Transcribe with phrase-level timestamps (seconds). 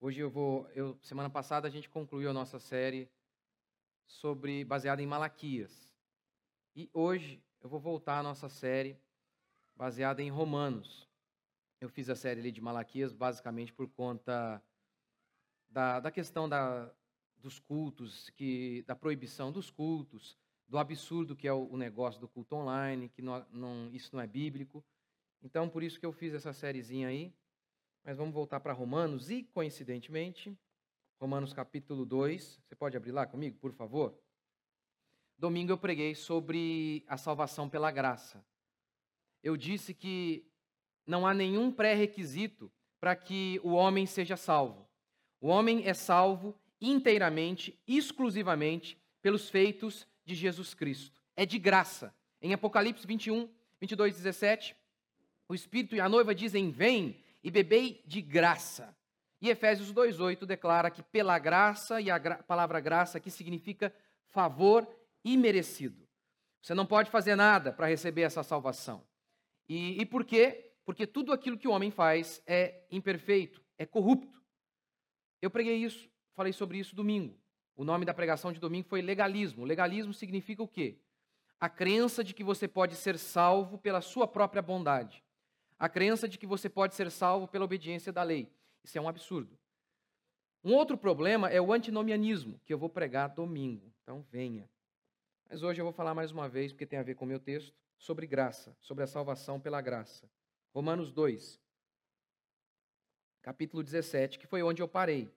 [0.00, 3.10] Hoje eu vou, eu, semana passada a gente concluiu a nossa série
[4.06, 5.92] sobre baseada em Malaquias.
[6.76, 8.96] E hoje eu vou voltar à nossa série
[9.74, 11.10] baseada em Romanos.
[11.80, 14.62] Eu fiz a série ali de Malaquias basicamente por conta
[15.68, 16.94] da, da questão da,
[17.36, 20.38] dos cultos, que, da proibição dos cultos,
[20.68, 24.22] do absurdo que é o, o negócio do culto online, que não, não, isso não
[24.22, 24.84] é bíblico.
[25.42, 27.34] Então, por isso que eu fiz essa sériezinha aí.
[28.04, 30.56] Mas vamos voltar para Romanos e, coincidentemente,
[31.20, 32.60] Romanos capítulo 2.
[32.62, 34.18] Você pode abrir lá comigo, por favor?
[35.36, 38.44] Domingo eu preguei sobre a salvação pela graça.
[39.42, 40.44] Eu disse que
[41.06, 44.88] não há nenhum pré-requisito para que o homem seja salvo.
[45.40, 51.22] O homem é salvo inteiramente, exclusivamente, pelos feitos de Jesus Cristo.
[51.36, 52.14] É de graça.
[52.40, 53.48] Em Apocalipse 21,
[53.80, 54.76] 22, 17,
[55.48, 58.96] o Espírito e a noiva dizem: Vem e bebei de graça.
[59.40, 63.94] E Efésios 2,8 declara que pela graça, e a gra palavra graça aqui significa
[64.26, 64.86] favor
[65.24, 66.08] imerecido.
[66.60, 69.06] Você não pode fazer nada para receber essa salvação.
[69.68, 70.72] E, e por quê?
[70.84, 74.42] Porque tudo aquilo que o homem faz é imperfeito, é corrupto.
[75.40, 77.38] Eu preguei isso, falei sobre isso domingo.
[77.76, 79.64] O nome da pregação de domingo foi legalismo.
[79.64, 80.98] Legalismo significa o quê?
[81.60, 85.22] A crença de que você pode ser salvo pela sua própria bondade
[85.78, 88.50] a crença de que você pode ser salvo pela obediência da lei.
[88.82, 89.56] Isso é um absurdo.
[90.64, 93.92] Um outro problema é o antinomianismo, que eu vou pregar domingo.
[94.02, 94.68] Então venha.
[95.48, 97.38] Mas hoje eu vou falar mais uma vez, porque tem a ver com o meu
[97.38, 100.28] texto, sobre graça, sobre a salvação pela graça.
[100.74, 101.60] Romanos 2,
[103.40, 105.32] capítulo 17, que foi onde eu parei.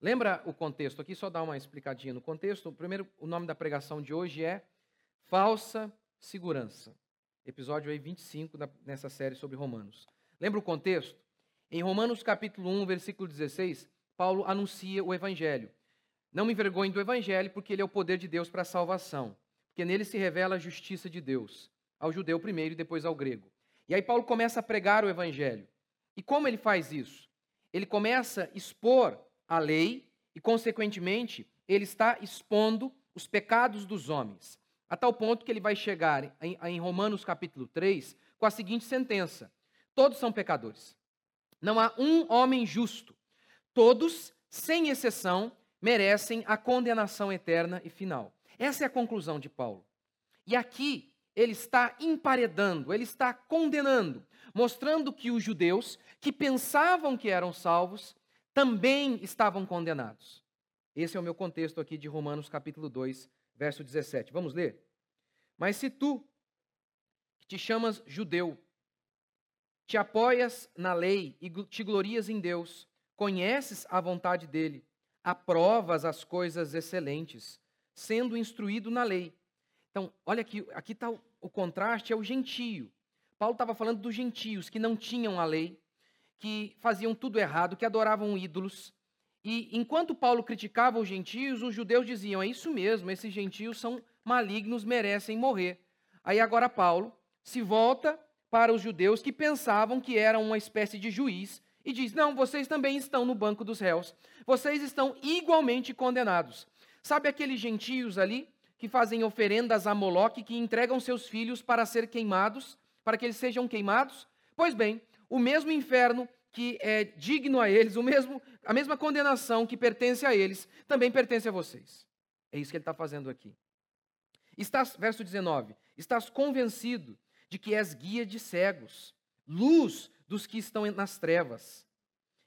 [0.00, 1.14] Lembra o contexto aqui?
[1.14, 2.70] Só dar uma explicadinha no contexto.
[2.70, 4.62] Primeiro, o nome da pregação de hoje é
[5.24, 6.94] Falsa Segurança
[7.46, 10.08] episódio aí 25 nessa série sobre Romanos.
[10.40, 11.16] Lembra o contexto?
[11.70, 15.70] Em Romanos capítulo 1, versículo 16, Paulo anuncia o evangelho.
[16.32, 19.36] Não me envergonhe do evangelho, porque ele é o poder de Deus para a salvação,
[19.68, 23.50] porque nele se revela a justiça de Deus, ao judeu primeiro e depois ao grego.
[23.88, 25.66] E aí Paulo começa a pregar o evangelho.
[26.16, 27.28] E como ele faz isso?
[27.72, 34.58] Ele começa a expor a lei e, consequentemente, ele está expondo os pecados dos homens.
[34.88, 38.84] A tal ponto que ele vai chegar em, em Romanos capítulo 3 com a seguinte
[38.84, 39.52] sentença:
[39.94, 40.96] Todos são pecadores.
[41.60, 43.14] Não há um homem justo.
[43.74, 48.32] Todos, sem exceção, merecem a condenação eterna e final.
[48.58, 49.84] Essa é a conclusão de Paulo.
[50.46, 54.24] E aqui ele está emparedando, ele está condenando,
[54.54, 58.16] mostrando que os judeus que pensavam que eram salvos
[58.54, 60.42] também estavam condenados.
[60.94, 64.32] Esse é o meu contexto aqui de Romanos capítulo 2, verso 17.
[64.32, 64.82] Vamos ler?
[65.56, 66.26] Mas se tu,
[67.38, 68.58] que te chamas judeu,
[69.86, 74.84] te apoias na lei e te glorias em Deus, conheces a vontade dele,
[75.22, 77.60] aprovas as coisas excelentes,
[77.94, 79.34] sendo instruído na lei.
[79.90, 82.92] Então, olha aqui, aqui está o, o contraste, é o gentio.
[83.38, 85.80] Paulo estava falando dos gentios que não tinham a lei,
[86.38, 88.92] que faziam tudo errado, que adoravam ídolos,
[89.48, 94.02] e enquanto Paulo criticava os gentios, os judeus diziam: é isso mesmo, esses gentios são
[94.24, 95.78] malignos, merecem morrer.
[96.24, 98.18] Aí agora Paulo se volta
[98.50, 102.66] para os judeus que pensavam que eram uma espécie de juiz e diz: não, vocês
[102.66, 106.66] também estão no banco dos réus, vocês estão igualmente condenados.
[107.00, 112.08] Sabe aqueles gentios ali que fazem oferendas a Moloque, que entregam seus filhos para ser
[112.08, 114.26] queimados, para que eles sejam queimados?
[114.56, 119.64] Pois bem, o mesmo inferno que é digno a eles, o mesmo, a mesma condenação
[119.66, 122.06] que pertence a eles, também pertence a vocês.
[122.50, 123.54] É isso que ele está fazendo aqui.
[124.58, 127.16] Estás, verso 19: Estás convencido
[127.48, 129.14] de que és guia de cegos,
[129.46, 131.86] luz dos que estão nas trevas,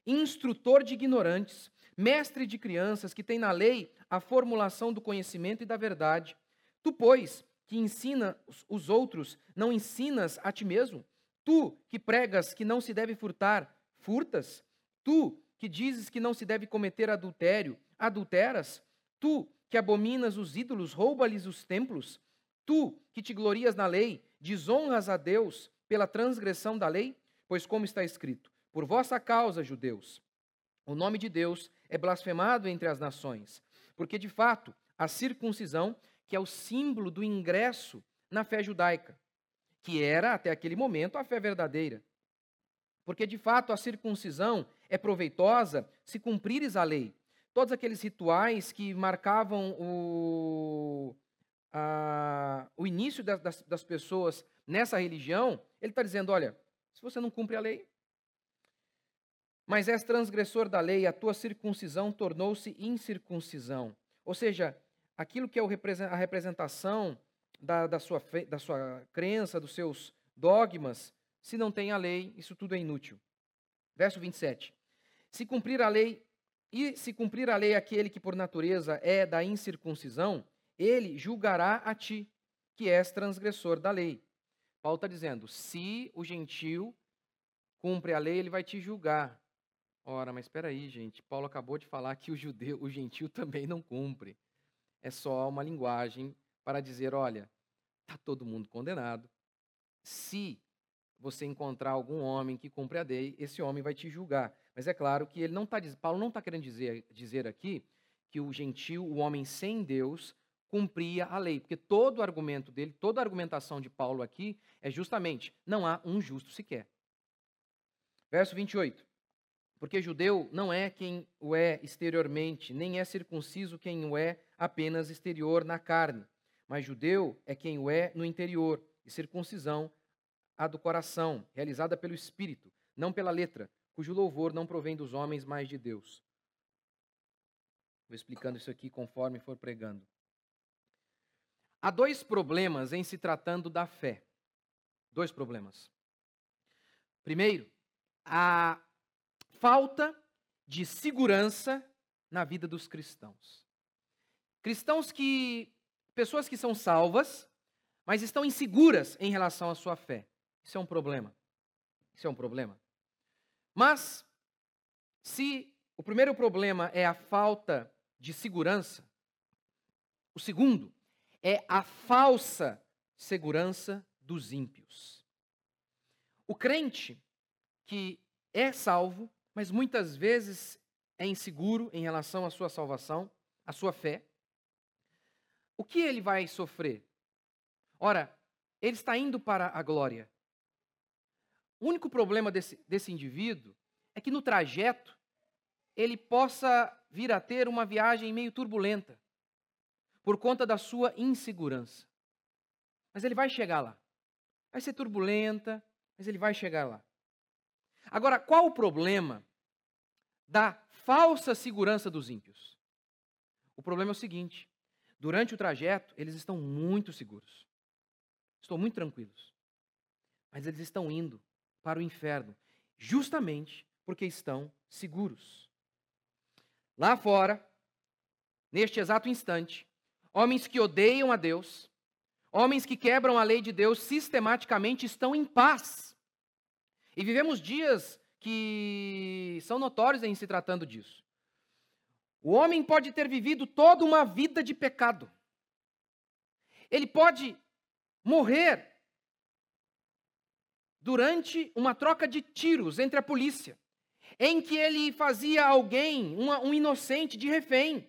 [0.06, 5.66] instrutor de ignorantes, mestre de crianças que tem na lei a formulação do conhecimento e
[5.66, 6.36] da verdade.
[6.84, 8.38] Tu, pois, que ensina
[8.68, 11.06] os outros, não ensinas a ti mesmo?
[11.46, 14.64] Tu, que pregas que não se deve furtar, furtas?
[15.04, 18.82] Tu, que dizes que não se deve cometer adultério, adulteras?
[19.20, 22.20] Tu, que abominas os ídolos, rouba-lhes os templos?
[22.66, 27.16] Tu, que te glorias na lei, desonras a Deus pela transgressão da lei?
[27.48, 30.24] Pois, como está escrito, por vossa causa, judeus,
[30.86, 33.62] o nome de Deus é blasfemado entre as nações.
[33.96, 35.96] Porque, de fato, a circuncisão,
[36.28, 38.02] que é o símbolo do ingresso
[38.32, 39.20] na fé judaica,
[39.84, 42.02] que era, até aquele momento, a fé verdadeira,
[43.10, 47.16] porque de fato a circuncisão é proveitosa se cumprires a lei.
[47.54, 51.16] Todos aqueles rituais que marcavam o,
[51.72, 56.58] a, o início das, das, das pessoas nessa religião, ele está dizendo: olha,
[56.94, 57.88] se você não cumpre a lei,
[59.70, 63.96] Mas és transgressor da lei, a tua circuncisão tornou-se incircuncisão.
[64.26, 64.76] Ou seja,
[65.16, 65.64] aquilo que é
[66.06, 67.16] a representação
[67.60, 72.56] da, da, sua, da sua crença, dos seus dogmas, se não tem a lei, isso
[72.56, 73.20] tudo é inútil.
[73.96, 74.74] Verso 27.
[75.32, 76.26] Se cumprir a lei,
[76.72, 80.46] e se cumprir a lei aquele que por natureza é da incircuncisão,
[80.78, 82.32] ele julgará a ti,
[82.76, 84.24] que és transgressor da lei.
[84.82, 86.96] Paulo está dizendo: se o gentil
[87.82, 89.40] cumpre a lei, ele vai te julgar.
[90.06, 91.22] Ora, mas espera aí, gente.
[91.24, 94.38] Paulo acabou de falar que o judeu, o gentil também não cumpre.
[95.02, 97.50] É só uma linguagem para dizer, olha,
[98.02, 99.30] está todo mundo condenado.
[100.02, 100.62] Se
[101.20, 104.56] você encontrar algum homem que cumpre a lei, esse homem vai te julgar.
[104.76, 107.84] Mas é claro que ele não tá, Paulo não está querendo dizer, dizer aqui
[108.30, 110.36] que o gentil, o homem sem Deus,
[110.68, 111.60] cumpria a lei.
[111.60, 116.00] Porque todo o argumento dele, toda a argumentação de Paulo aqui é justamente: não há
[116.06, 116.88] um justo sequer.
[118.32, 119.06] Verso 28.
[119.80, 125.10] Porque judeu não é quem o é exteriormente, nem é circunciso quem o é apenas
[125.10, 126.26] exterior na carne.
[126.68, 129.90] Mas judeu é quem o é no interior, e circuncisão
[130.58, 133.70] a do coração, realizada pelo Espírito, não pela letra,
[134.00, 136.24] cujo louvor não provém dos homens, mas de Deus.
[138.08, 140.08] Vou explicando isso aqui conforme for pregando.
[141.82, 144.24] Há dois problemas em se tratando da fé.
[145.12, 145.92] Dois problemas.
[147.26, 147.70] Primeiro,
[148.24, 148.82] a
[149.60, 150.18] falta
[150.66, 151.86] de segurança
[152.32, 153.68] na vida dos cristãos.
[154.62, 155.70] Cristãos que.
[156.16, 157.50] pessoas que são salvas,
[158.06, 160.26] mas estão inseguras em relação à sua fé.
[160.64, 161.36] Isso é um problema.
[162.14, 162.80] Isso é um problema.
[163.80, 164.26] Mas,
[165.22, 167.90] se o primeiro problema é a falta
[168.20, 169.10] de segurança,
[170.36, 170.94] o segundo
[171.42, 172.84] é a falsa
[173.16, 175.26] segurança dos ímpios.
[176.46, 177.24] O crente
[177.86, 178.20] que
[178.54, 180.78] é salvo, mas muitas vezes
[181.18, 183.32] é inseguro em relação à sua salvação,
[183.66, 184.26] à sua fé.
[185.78, 187.02] O que ele vai sofrer?
[187.98, 188.38] Ora,
[188.82, 190.30] ele está indo para a glória.
[191.80, 193.76] O único problema desse, desse indivíduo
[194.14, 195.18] é que no trajeto
[195.96, 199.20] ele possa vir a ter uma viagem meio turbulenta
[200.24, 202.06] por conta da sua insegurança.
[203.14, 203.98] Mas ele vai chegar lá.
[204.72, 205.84] Vai ser turbulenta,
[206.18, 207.04] mas ele vai chegar lá.
[208.06, 209.46] Agora, qual o problema
[210.48, 212.78] da falsa segurança dos ímpios?
[213.76, 214.70] O problema é o seguinte:
[215.20, 217.66] durante o trajeto, eles estão muito seguros.
[218.62, 219.54] Estão muito tranquilos.
[220.52, 221.42] Mas eles estão indo
[221.82, 222.56] para o inferno,
[222.98, 225.70] justamente porque estão seguros.
[226.98, 227.66] Lá fora,
[228.72, 229.88] neste exato instante,
[230.34, 231.90] homens que odeiam a Deus,
[232.52, 236.16] homens que quebram a lei de Deus sistematicamente estão em paz
[237.16, 241.24] e vivemos dias que são notórios em se tratando disso.
[242.42, 245.30] O homem pode ter vivido toda uma vida de pecado.
[246.90, 247.58] Ele pode
[248.24, 248.96] morrer
[251.10, 253.76] durante uma troca de tiros entre a polícia,
[254.40, 258.08] em que ele fazia alguém, uma, um inocente, de refém.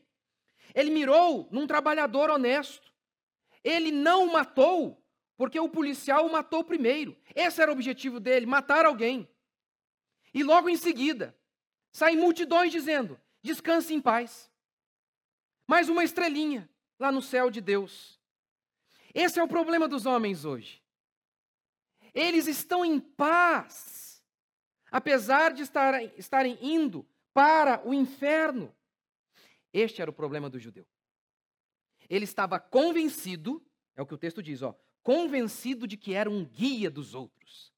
[0.75, 2.93] Ele mirou num trabalhador honesto.
[3.65, 5.03] Ele não matou
[5.35, 7.17] porque o policial o matou primeiro.
[7.35, 9.27] Esse era o objetivo dele, matar alguém.
[10.35, 11.35] E logo em seguida,
[11.91, 14.51] saem multidões dizendo: descanse em paz.
[15.67, 18.21] Mais uma estrelinha lá no céu de Deus.
[19.15, 20.83] Esse é o problema dos homens hoje.
[22.15, 24.23] Eles estão em paz,
[24.91, 28.75] apesar de estarem, estarem indo para o inferno.
[29.73, 30.87] Este era o problema do judeu.
[32.09, 33.65] Ele estava convencido,
[33.95, 37.73] é o que o texto diz, ó, convencido de que era um guia dos outros.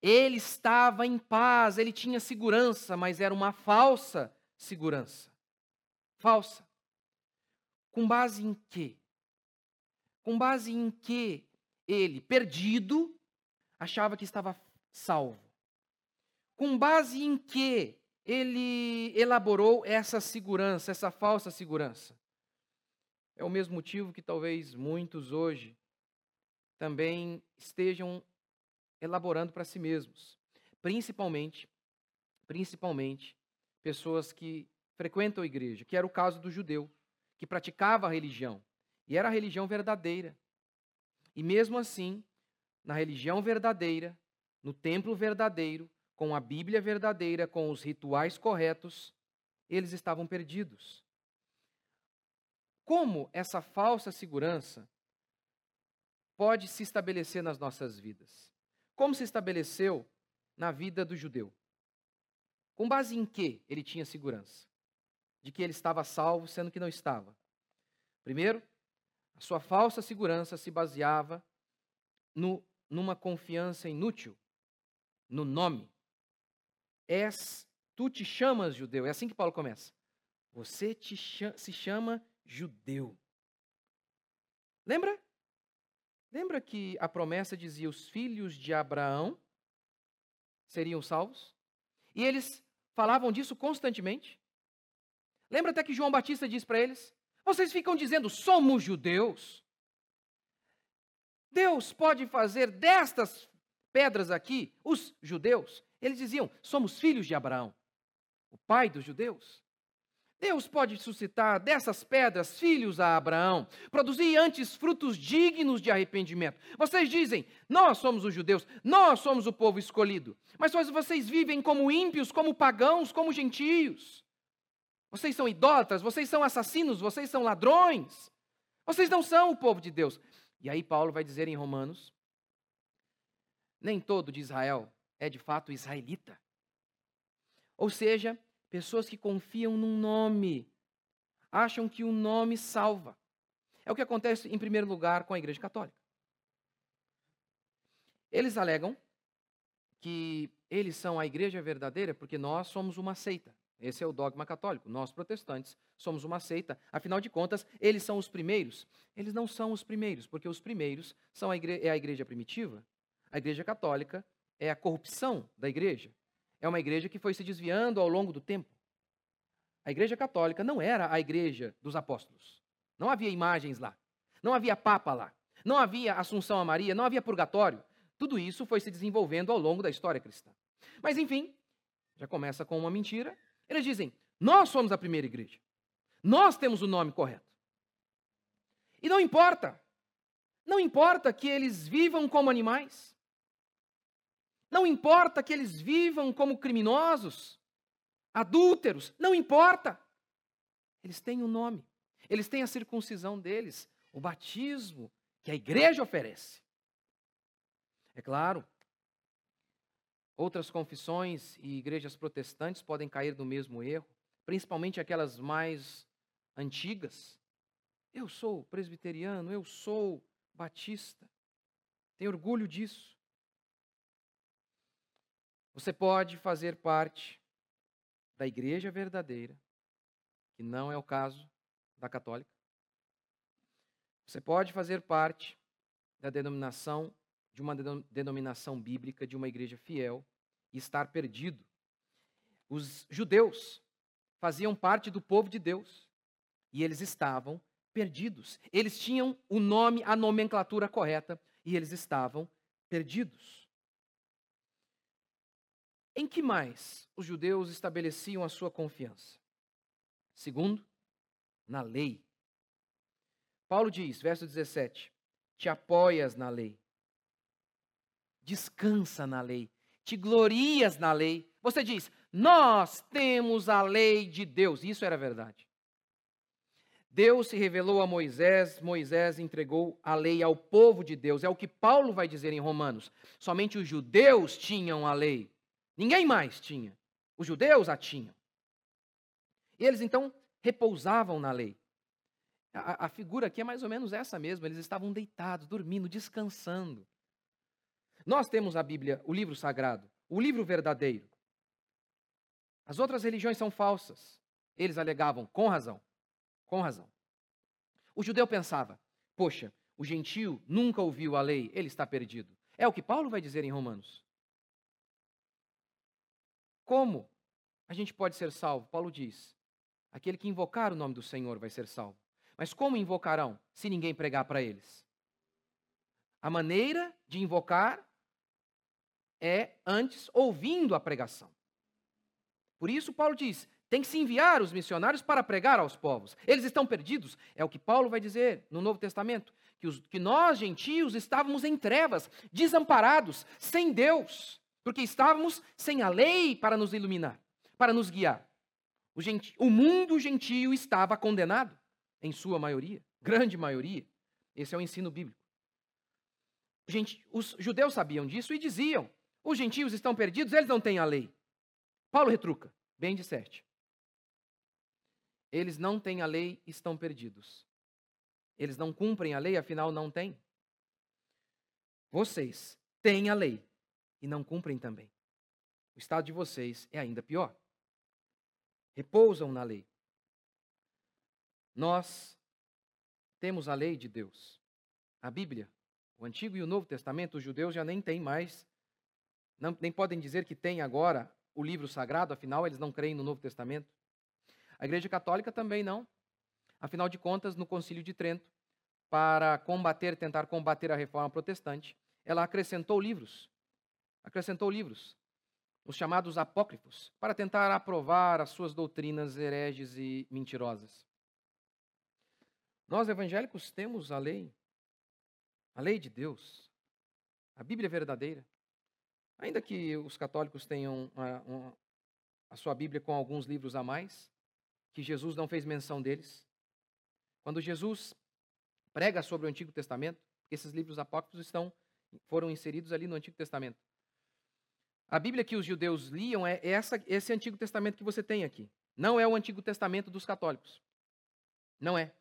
[0.00, 5.32] Ele estava em paz, ele tinha segurança, mas era uma falsa segurança.
[6.18, 6.66] Falsa.
[7.90, 8.96] Com base em quê?
[10.22, 11.46] Com base em que
[11.86, 13.14] ele, perdido,
[13.82, 14.58] achava que estava
[14.90, 15.38] salvo?
[16.56, 22.16] Com base em que ele elaborou essa segurança, essa falsa segurança?
[23.36, 25.76] É o mesmo motivo que talvez muitos hoje
[26.78, 28.22] também estejam
[29.00, 30.38] elaborando para si mesmos,
[30.80, 31.68] principalmente,
[32.46, 33.36] principalmente
[33.82, 36.88] pessoas que frequentam a igreja, que era o caso do judeu,
[37.36, 38.62] que praticava a religião,
[39.08, 40.36] e era a religião verdadeira.
[41.34, 42.22] E mesmo assim,
[42.84, 44.18] na religião verdadeira,
[44.62, 49.14] no templo verdadeiro, com a Bíblia verdadeira, com os rituais corretos,
[49.68, 51.04] eles estavam perdidos.
[52.84, 54.88] Como essa falsa segurança
[56.36, 58.52] pode se estabelecer nas nossas vidas.
[58.94, 60.08] Como se estabeleceu
[60.56, 61.52] na vida do judeu?
[62.74, 64.66] Com base em que ele tinha segurança?
[65.42, 67.36] De que ele estava salvo, sendo que não estava.
[68.22, 68.62] Primeiro,
[69.36, 71.42] a sua falsa segurança se baseava
[72.34, 72.62] no,
[72.92, 74.36] numa confiança inútil,
[75.28, 75.90] no nome.
[77.08, 79.06] És, tu te chamas judeu.
[79.06, 79.92] É assim que Paulo começa.
[80.52, 83.18] Você te, se chama judeu.
[84.84, 85.18] Lembra?
[86.30, 89.40] Lembra que a promessa dizia os filhos de Abraão
[90.66, 91.54] seriam salvos?
[92.14, 92.62] E eles
[92.94, 94.38] falavam disso constantemente.
[95.50, 99.64] Lembra até que João Batista diz para eles: Vocês ficam dizendo, somos judeus.
[101.52, 103.48] Deus pode fazer destas
[103.92, 105.84] pedras aqui os judeus.
[106.00, 107.74] Eles diziam: Somos filhos de Abraão,
[108.50, 109.62] o pai dos judeus.
[110.40, 116.58] Deus pode suscitar dessas pedras filhos a Abraão, produzir antes frutos dignos de arrependimento.
[116.76, 121.92] Vocês dizem, nós somos os judeus, nós somos o povo escolhido, mas vocês vivem como
[121.92, 124.24] ímpios, como pagãos, como gentios.
[125.12, 128.32] Vocês são idólatras, vocês são assassinos, vocês são ladrões.
[128.84, 130.18] Vocês não são o povo de Deus.
[130.62, 132.14] E aí Paulo vai dizer em Romanos:
[133.80, 134.90] nem todo de Israel
[135.20, 136.40] é de fato israelita.
[137.76, 138.38] Ou seja,
[138.72, 140.66] Pessoas que confiam num nome,
[141.52, 143.14] acham que o nome salva.
[143.84, 145.94] É o que acontece, em primeiro lugar, com a Igreja Católica.
[148.30, 148.96] Eles alegam
[150.00, 153.54] que eles são a igreja verdadeira porque nós somos uma seita.
[153.82, 154.88] Esse é o dogma católico.
[154.88, 156.78] Nós, protestantes, somos uma seita.
[156.92, 158.86] Afinal de contas, eles são os primeiros.
[159.16, 162.84] Eles não são os primeiros, porque os primeiros são a igreja, é a igreja primitiva.
[163.32, 164.24] A igreja católica
[164.60, 166.12] é a corrupção da igreja.
[166.60, 168.70] É uma igreja que foi se desviando ao longo do tempo.
[169.84, 172.62] A igreja católica não era a igreja dos apóstolos.
[172.96, 173.96] Não havia imagens lá.
[174.40, 175.32] Não havia papa lá.
[175.64, 176.94] Não havia assunção a Maria.
[176.94, 177.82] Não havia purgatório.
[178.16, 180.52] Tudo isso foi se desenvolvendo ao longo da história cristã.
[181.02, 181.52] Mas, enfim,
[182.16, 183.36] já começa com uma mentira.
[183.72, 185.58] Eles dizem: Nós somos a primeira igreja.
[186.22, 187.50] Nós temos o nome correto.
[189.02, 189.80] E não importa.
[190.64, 193.16] Não importa que eles vivam como animais.
[194.70, 197.60] Não importa que eles vivam como criminosos,
[198.32, 199.98] adúlteros, não importa.
[201.02, 201.84] Eles têm um nome,
[202.28, 205.12] eles têm a circuncisão deles, o batismo
[205.42, 206.62] que a igreja oferece.
[208.14, 208.64] É claro,
[210.42, 214.04] outras confissões e igrejas protestantes podem cair no mesmo erro,
[214.44, 216.06] principalmente aquelas mais
[216.56, 217.38] antigas.
[218.12, 220.20] Eu sou presbiteriano, eu sou
[220.52, 221.28] batista.
[222.18, 223.16] Tenho orgulho disso.
[225.74, 227.40] Você pode fazer parte
[228.36, 229.56] da igreja verdadeira,
[230.56, 231.48] que não é o caso
[231.96, 232.50] da católica.
[234.26, 235.56] Você pode fazer parte
[236.20, 237.14] da denominação,
[237.54, 237.74] de uma
[238.10, 240.24] denominação bíblica, de uma igreja fiel,
[240.72, 241.64] e estar perdido.
[242.68, 243.82] Os judeus
[244.40, 246.08] faziam parte do povo de Deus
[246.72, 247.60] e eles estavam
[247.92, 248.58] perdidos.
[248.72, 252.48] Eles tinham o nome, a nomenclatura correta e eles estavam
[252.88, 253.68] perdidos.
[256.14, 259.38] Em que mais os judeus estabeleciam a sua confiança?
[260.34, 260.84] Segundo,
[261.66, 262.22] na lei.
[263.68, 265.12] Paulo diz, verso 17:
[265.56, 266.78] Te apoias na lei,
[268.42, 269.71] descansa na lei,
[270.04, 271.50] te glorias na lei.
[271.62, 274.82] Você diz, nós temos a lei de Deus.
[274.82, 275.66] Isso era verdade.
[277.10, 281.44] Deus se revelou a Moisés, Moisés entregou a lei ao povo de Deus.
[281.44, 283.12] É o que Paulo vai dizer em Romanos.
[283.38, 285.50] Somente os judeus tinham a lei.
[285.94, 286.96] Ninguém mais tinha.
[287.36, 288.34] Os judeus a tinham.
[289.78, 290.32] E eles então
[290.62, 291.76] repousavam na lei.
[292.72, 294.64] A, a, figura aqui é mais ou menos essa mesmo.
[294.64, 297.06] Eles estavam deitados, dormindo, descansando.
[298.24, 301.28] Nós temos a Bíblia, o livro sagrado, o livro verdadeiro.
[302.86, 304.40] As outras religiões são falsas.
[304.76, 306.00] Eles alegavam, com razão,
[306.66, 307.08] com razão.
[308.14, 309.00] O judeu pensava:
[309.36, 312.54] poxa, o gentio nunca ouviu a lei, ele está perdido.
[312.76, 314.24] É o que Paulo vai dizer em Romanos.
[316.84, 317.28] Como
[317.88, 318.86] a gente pode ser salvo?
[318.88, 319.56] Paulo diz:
[320.10, 322.18] aquele que invocar o nome do Senhor vai ser salvo.
[322.56, 325.06] Mas como invocarão se ninguém pregar para eles?
[326.40, 328.04] A maneira de invocar
[329.42, 331.50] é antes ouvindo a pregação.
[332.78, 336.36] Por isso, Paulo diz: tem que se enviar os missionários para pregar aos povos.
[336.46, 337.36] Eles estão perdidos.
[337.54, 341.64] É o que Paulo vai dizer no Novo Testamento: que, os, que nós, gentios, estávamos
[341.64, 344.62] em trevas, desamparados, sem Deus.
[344.84, 347.38] Porque estávamos sem a lei para nos iluminar,
[347.76, 348.48] para nos guiar.
[349.14, 349.54] O, genti...
[349.58, 351.76] o mundo gentio estava condenado,
[352.22, 354.06] em sua maioria, grande maioria.
[354.56, 355.38] Esse é o ensino bíblico.
[356.88, 359.10] Gente, os judeus sabiam disso e diziam:
[359.44, 361.32] os gentios estão perdidos, eles não têm a lei.
[362.10, 363.64] Paulo retruca, bem disseste.
[365.50, 367.66] Eles não têm a lei, estão perdidos.
[368.58, 370.38] Eles não cumprem a lei, afinal não têm.
[372.10, 373.62] Vocês têm a lei
[374.20, 375.10] e não cumprem também.
[375.96, 377.54] O estado de vocês é ainda pior.
[378.94, 379.86] Repousam na lei.
[381.74, 382.38] Nós
[383.40, 384.60] temos a lei de Deus.
[385.20, 385.70] A Bíblia,
[386.18, 388.66] o Antigo e o Novo Testamento, os judeus já nem têm mais,
[389.62, 393.22] não, nem podem dizer que têm agora o livro sagrado, afinal eles não creem no
[393.22, 393.88] Novo Testamento.
[394.76, 396.04] A Igreja Católica também não.
[396.80, 398.44] Afinal de contas, no Concílio de Trento,
[399.08, 403.48] para combater, tentar combater a reforma protestante, ela acrescentou livros.
[404.24, 405.16] Acrescentou livros,
[405.84, 411.06] os chamados apócrifos, para tentar aprovar as suas doutrinas hereges e mentirosas.
[412.88, 414.52] Nós evangélicos temos a lei,
[415.72, 416.68] a lei de Deus,
[417.54, 418.44] a Bíblia verdadeira.
[419.38, 421.78] Ainda que os católicos tenham a, uma,
[422.50, 424.30] a sua Bíblia com alguns livros a mais,
[424.92, 426.46] que Jesus não fez menção deles.
[427.42, 428.14] Quando Jesus
[428.92, 430.20] prega sobre o Antigo Testamento,
[430.50, 431.72] esses livros apócrifos estão,
[432.26, 433.80] foram inseridos ali no Antigo Testamento.
[435.08, 438.70] A Bíblia que os judeus liam é essa, esse Antigo Testamento que você tem aqui.
[438.96, 440.82] Não é o Antigo Testamento dos católicos.
[441.80, 442.14] Não é.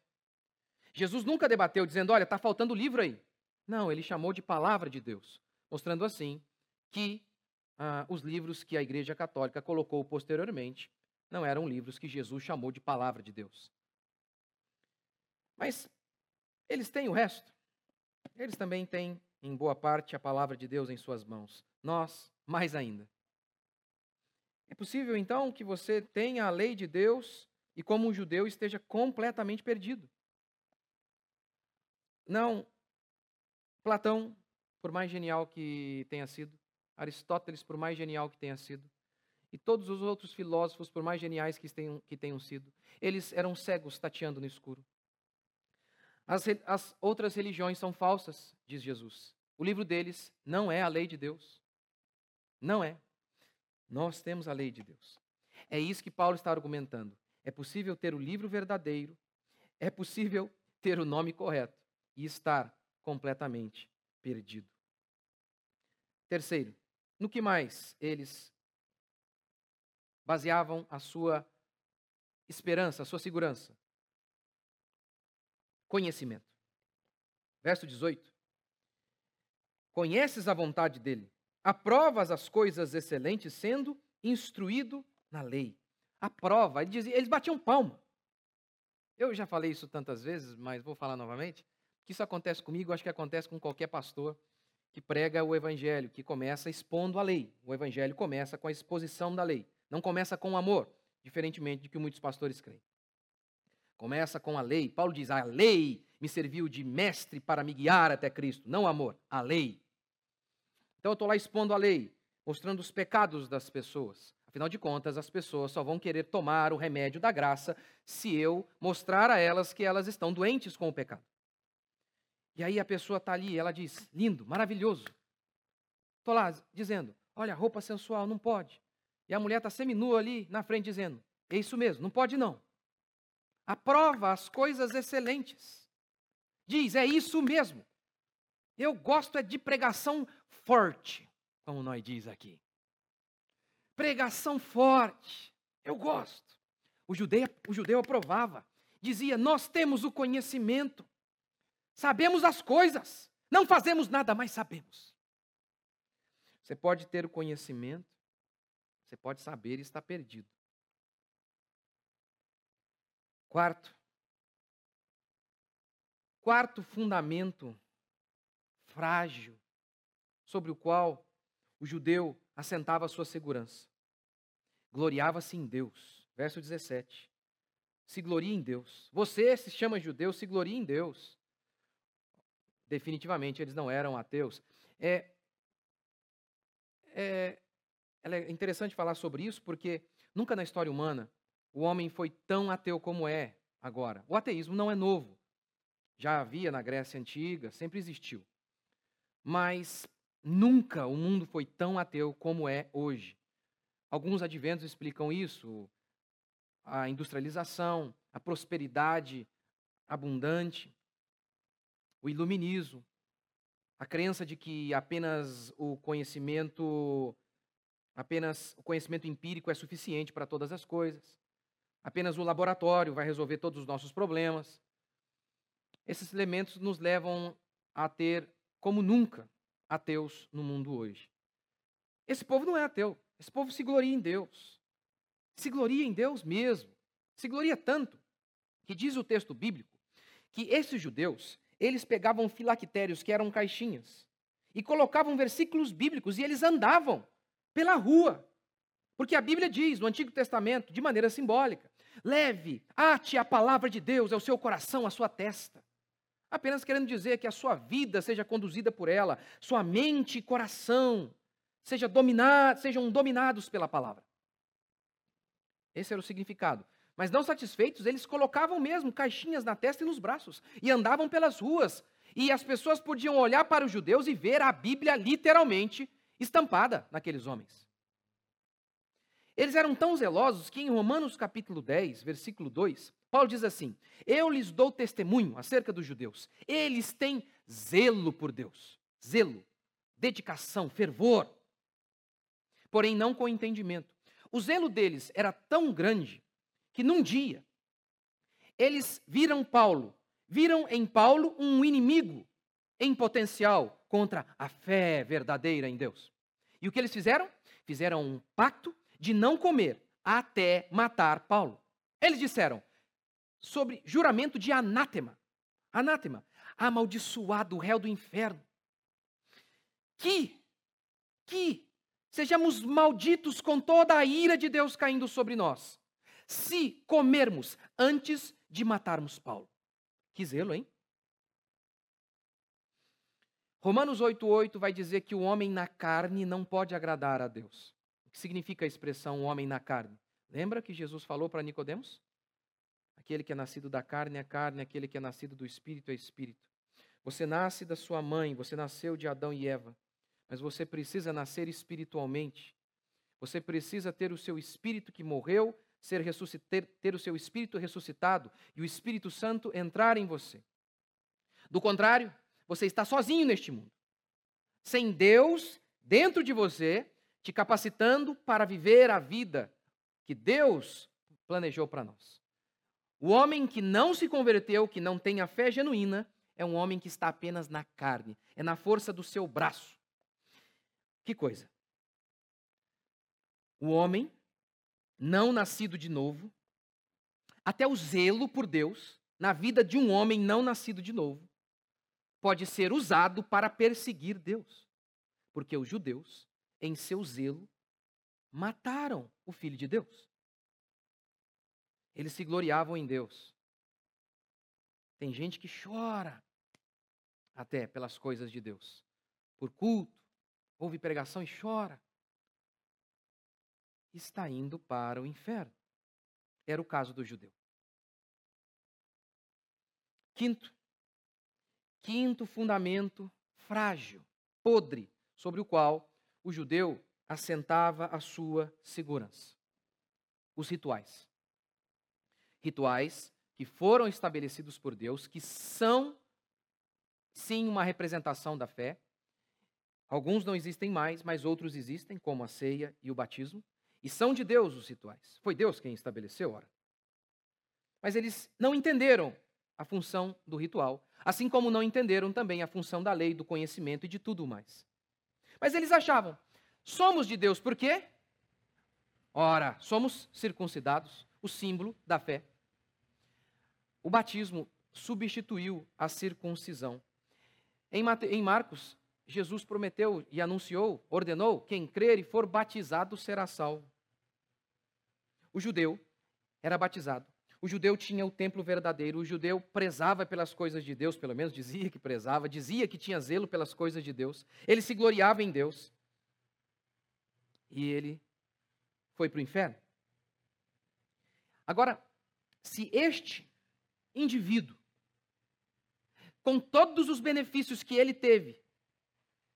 [0.94, 3.20] Jesus nunca debateu dizendo, olha, está faltando livro aí.
[3.68, 6.42] Não, ele chamou de palavra de Deus, mostrando assim
[6.92, 7.24] que
[7.78, 10.92] ah, os livros que a Igreja Católica colocou posteriormente
[11.30, 13.72] não eram livros que Jesus chamou de palavra de Deus.
[15.58, 15.90] Mas
[16.68, 17.52] eles têm o resto.
[18.38, 21.66] Eles também têm, em boa parte, a palavra de Deus em suas mãos.
[21.82, 23.10] Nós, mais ainda.
[24.70, 28.80] É possível, então, que você tenha a lei de Deus e, como um judeu, esteja
[28.80, 30.10] completamente perdido.
[32.28, 32.66] Não,
[33.84, 34.36] Platão,
[34.82, 36.58] por mais genial que tenha sido,
[37.02, 38.88] Aristóteles, por mais genial que tenha sido,
[39.52, 43.56] e todos os outros filósofos, por mais geniais que tenham, que tenham sido, eles eram
[43.56, 44.86] cegos tateando no escuro.
[46.28, 49.36] As, as outras religiões são falsas, diz Jesus.
[49.58, 51.60] O livro deles não é a lei de Deus.
[52.62, 52.96] Não é.
[53.90, 55.20] Nós temos a lei de Deus.
[55.72, 57.18] É isso que Paulo está argumentando.
[57.44, 59.18] É possível ter o livro verdadeiro,
[59.80, 60.52] é possível
[60.84, 61.78] ter o nome correto
[62.16, 63.90] e estar completamente
[64.22, 64.70] perdido.
[66.30, 66.74] Terceiro,
[67.22, 68.52] no que mais eles
[70.26, 71.48] baseavam a sua
[72.50, 73.78] esperança, a sua segurança?
[75.88, 76.50] Conhecimento.
[77.62, 78.34] Verso 18.
[79.94, 81.32] Conheces a vontade dele,
[81.64, 85.78] aprovas as coisas excelentes, sendo instruído na lei.
[86.20, 86.82] Aprova.
[86.82, 88.02] Ele dizia, eles batiam palma.
[89.16, 91.64] Eu já falei isso tantas vezes, mas vou falar novamente
[92.04, 94.36] que isso acontece comigo, acho que acontece com qualquer pastor
[94.92, 97.54] que prega o evangelho, que começa expondo a lei.
[97.64, 100.90] O evangelho começa com a exposição da lei, não começa com amor,
[101.24, 102.82] diferentemente de que muitos pastores creem.
[103.98, 104.90] Começa com a lei.
[104.90, 109.18] Paulo diz: "A lei me serviu de mestre para me guiar até Cristo", não amor,
[109.30, 109.82] a lei.
[111.00, 112.14] Então eu estou lá expondo a lei,
[112.46, 114.36] mostrando os pecados das pessoas.
[114.48, 118.68] Afinal de contas, as pessoas só vão querer tomar o remédio da graça se eu
[118.82, 121.24] mostrar a elas que elas estão doentes com o pecado.
[122.56, 125.06] E aí a pessoa está ali, ela diz: lindo, maravilhoso.
[126.20, 128.82] Estou lá dizendo: olha, roupa sensual, não pode.
[129.28, 132.62] E a mulher está seminua ali na frente dizendo: é isso mesmo, não pode não.
[133.66, 135.90] Aprova as coisas excelentes.
[136.68, 137.86] Diz: é isso mesmo.
[138.78, 141.30] Eu gosto é de pregação forte,
[141.64, 142.60] como nós diz aqui.
[143.96, 145.54] Pregação forte.
[145.84, 146.58] Eu gosto.
[147.08, 148.66] O judeu, o judeu aprovava.
[149.02, 151.06] Dizia: Nós temos o conhecimento.
[151.94, 153.32] Sabemos as coisas.
[153.50, 155.14] Não fazemos nada, mas sabemos.
[156.62, 158.10] Você pode ter o conhecimento,
[159.04, 160.48] você pode saber e estar perdido.
[163.50, 163.94] Quarto.
[166.40, 167.78] Quarto fundamento
[168.86, 169.60] frágil
[170.46, 171.28] sobre o qual
[171.78, 173.90] o judeu assentava a sua segurança.
[174.92, 176.26] Gloriava-se em Deus.
[176.38, 177.30] Verso 17.
[178.06, 179.10] Se gloria em Deus.
[179.12, 181.41] Você se chama judeu, se gloria em Deus
[182.92, 184.62] definitivamente eles não eram ateus.
[185.00, 185.32] É,
[187.16, 187.58] é,
[188.22, 190.02] é interessante falar sobre isso porque
[190.36, 191.32] nunca na história humana
[191.74, 194.26] o homem foi tão ateu como é agora.
[194.28, 195.40] O ateísmo não é novo.
[196.18, 198.44] Já havia na Grécia Antiga, sempre existiu.
[199.42, 200.06] Mas
[200.44, 203.38] nunca o mundo foi tão ateu como é hoje.
[204.10, 205.90] Alguns adventos explicam isso,
[206.84, 209.48] a industrialização, a prosperidade
[210.10, 210.94] abundante
[212.22, 213.04] o iluminismo,
[213.98, 217.36] a crença de que apenas o conhecimento
[218.16, 221.36] Apenas o conhecimento empírico é suficiente para todas as coisas.
[222.04, 224.82] Apenas o laboratório vai resolver todos os nossos problemas.
[226.06, 227.56] Esses elementos nos levam
[227.94, 229.50] a ter, como nunca,
[229.88, 231.30] ateus no mundo hoje.
[232.28, 233.18] Esse povo não é ateu.
[233.40, 234.82] Esse povo se gloria em Deus.
[235.56, 236.92] Se gloria em Deus mesmo.
[237.36, 238.20] Se gloria tanto
[238.84, 239.90] que diz o texto bíblico
[240.52, 244.28] que esses judeus, eles pegavam filactérios que eram caixinhas
[244.74, 247.28] e colocavam versículos bíblicos e eles andavam
[247.74, 248.48] pela rua.
[249.18, 251.92] Porque a Bíblia diz no Antigo Testamento, de maneira simbólica,
[252.24, 255.84] leve, ate a palavra de Deus ao seu coração, à sua testa.
[256.52, 261.34] Apenas querendo dizer que a sua vida seja conduzida por ela, sua mente e coração
[261.82, 264.24] seja dominado, sejam dominados pela palavra.
[265.96, 266.86] Esse era o significado.
[267.22, 271.60] Mas não satisfeitos, eles colocavam mesmo caixinhas na testa e nos braços e andavam pelas
[271.60, 272.04] ruas.
[272.36, 277.46] E as pessoas podiam olhar para os judeus e ver a Bíblia literalmente estampada naqueles
[277.46, 277.88] homens.
[279.56, 284.50] Eles eram tão zelosos que em Romanos capítulo 10, versículo 2, Paulo diz assim: Eu
[284.50, 286.50] lhes dou testemunho acerca dos judeus.
[286.68, 289.64] Eles têm zelo por Deus, zelo,
[290.18, 291.48] dedicação, fervor.
[292.90, 294.12] Porém, não com entendimento.
[294.52, 296.42] O zelo deles era tão grande
[296.94, 297.64] que num dia
[298.78, 300.16] eles viram Paulo,
[300.48, 302.48] viram em Paulo um inimigo
[303.00, 306.32] em potencial contra a fé verdadeira em Deus.
[306.82, 307.50] E o que eles fizeram?
[307.86, 311.80] Fizeram um pacto de não comer até matar Paulo.
[312.20, 312.82] Eles disseram
[313.60, 315.38] sobre juramento de anátema.
[315.94, 316.44] Anátema,
[316.78, 318.62] amaldiçoado réu do inferno.
[320.18, 320.60] Que
[321.46, 321.86] que
[322.30, 326.01] sejamos malditos com toda a ira de Deus caindo sobre nós
[326.52, 329.70] se comermos antes de matarmos Paulo.
[330.34, 330.88] Que zelo, hein?
[333.80, 337.96] Romanos 8,8 vai dizer que o homem na carne não pode agradar a Deus.
[338.28, 340.20] O que significa a expressão homem na carne?
[340.52, 342.22] Lembra que Jesus falou para Nicodemos?
[343.18, 346.14] Aquele que é nascido da carne é carne, aquele que é nascido do espírito é
[346.14, 346.64] espírito.
[347.24, 349.96] Você nasce da sua mãe, você nasceu de Adão e Eva,
[350.50, 352.76] mas você precisa nascer espiritualmente.
[353.40, 356.24] Você precisa ter o seu espírito que morreu ser
[356.70, 360.62] ter, ter o seu espírito ressuscitado e o Espírito Santo entrar em você.
[361.70, 362.34] Do contrário,
[362.68, 363.92] você está sozinho neste mundo.
[364.84, 367.06] Sem Deus dentro de você,
[367.44, 369.72] te capacitando para viver a vida
[370.26, 371.10] que Deus
[371.48, 372.42] planejou para nós.
[373.20, 377.00] O homem que não se converteu, que não tem a fé genuína, é um homem
[377.00, 380.00] que está apenas na carne, é na força do seu braço.
[381.24, 381.70] Que coisa!
[383.80, 384.32] O homem
[385.22, 386.52] não nascido de novo,
[387.64, 391.48] até o zelo por Deus na vida de um homem não nascido de novo
[392.42, 394.90] pode ser usado para perseguir Deus.
[395.54, 396.50] Porque os judeus,
[396.82, 397.70] em seu zelo,
[398.52, 400.30] mataram o filho de Deus.
[402.16, 403.56] Eles se gloriavam em Deus.
[405.20, 406.44] Tem gente que chora
[407.54, 409.06] até pelas coisas de Deus.
[409.60, 410.20] Por culto,
[410.80, 412.02] ouve pregação e chora
[414.14, 415.74] está indo para o inferno.
[416.66, 417.52] Era o caso do judeu.
[420.36, 420.74] Quinto,
[422.02, 424.24] quinto fundamento frágil,
[424.64, 426.10] podre, sobre o qual
[426.44, 429.56] o judeu assentava a sua segurança.
[430.56, 431.28] Os rituais.
[432.62, 436.18] Rituais que foram estabelecidos por Deus, que são,
[437.32, 439.00] sim, uma representação da fé.
[440.10, 443.64] Alguns não existem mais, mas outros existem, como a ceia e o batismo.
[444.04, 445.40] E são de Deus os rituais.
[445.42, 446.68] Foi Deus quem estabeleceu, ora.
[448.02, 449.36] Mas eles não entenderam
[449.78, 454.06] a função do ritual, assim como não entenderam também a função da lei, do conhecimento
[454.06, 454.86] e de tudo mais.
[455.60, 456.38] Mas eles achavam,
[456.84, 458.04] somos de Deus por quê?
[459.34, 462.44] Ora, somos circuncidados, o símbolo da fé.
[464.04, 467.02] O batismo substituiu a circuncisão.
[467.92, 468.04] Em
[468.42, 473.91] Marcos, Jesus prometeu e anunciou, ordenou: quem crer e for batizado será salvo.
[475.54, 476.00] O judeu
[476.62, 477.26] era batizado.
[477.62, 481.54] O judeu tinha o templo verdadeiro, o judeu prezava pelas coisas de Deus, pelo menos
[481.54, 484.46] dizia que prezava, dizia que tinha zelo pelas coisas de Deus.
[484.68, 485.94] Ele se gloriava em Deus.
[487.70, 488.20] E ele
[489.14, 489.76] foi para o inferno.
[491.68, 492.04] Agora,
[492.64, 493.48] se este
[494.16, 494.76] indivíduo,
[496.42, 498.60] com todos os benefícios que ele teve,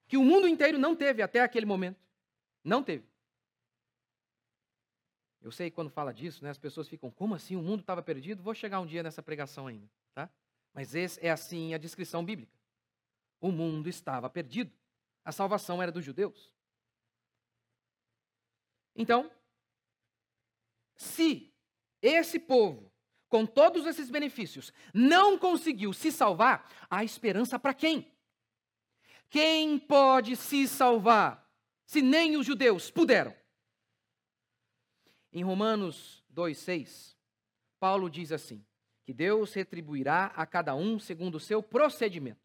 [0.07, 1.99] que o mundo inteiro não teve até aquele momento,
[2.63, 3.14] não teve.
[5.45, 7.55] Eu sei que quando fala disso, né, as pessoas ficam, como assim?
[7.55, 8.41] O mundo estava perdido?
[8.41, 10.27] Vou chegar um dia nessa pregação ainda, tá?
[10.73, 12.51] Mas esse é assim a descrição bíblica.
[13.39, 14.73] O mundo estava perdido.
[15.23, 16.51] A salvação era dos judeus.
[18.95, 19.29] Então,
[20.95, 21.53] se
[22.01, 22.91] esse povo,
[23.29, 28.11] com todos esses benefícios, não conseguiu se salvar, há esperança para quem?
[29.29, 31.47] Quem pode se salvar
[31.85, 33.44] se nem os judeus puderam?
[35.35, 37.13] Em Romanos 2,6,
[37.77, 38.65] Paulo diz assim:
[39.03, 42.39] que Deus retribuirá a cada um segundo o seu procedimento,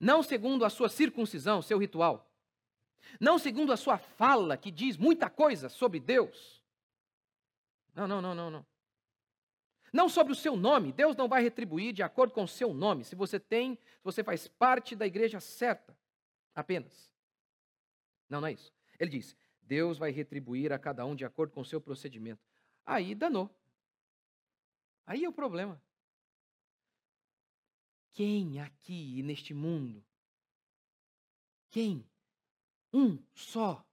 [0.00, 2.32] não segundo a sua circuncisão, seu ritual,
[3.20, 6.64] não segundo a sua fala, que diz muita coisa sobre Deus.
[7.94, 8.66] Não, não, não, não, não.
[9.92, 10.90] Não sobre o seu nome.
[10.90, 13.04] Deus não vai retribuir de acordo com o seu nome.
[13.04, 15.94] Se você tem, se você faz parte da igreja certa,
[16.54, 17.14] apenas.
[18.28, 18.72] Não, não é isso.
[18.98, 22.42] Ele diz: Deus vai retribuir a cada um de acordo com o seu procedimento.
[22.84, 23.50] Aí danou.
[25.06, 25.80] Aí é o problema.
[28.12, 30.04] Quem aqui neste mundo?
[31.70, 32.06] Quem?
[32.92, 33.84] Um só,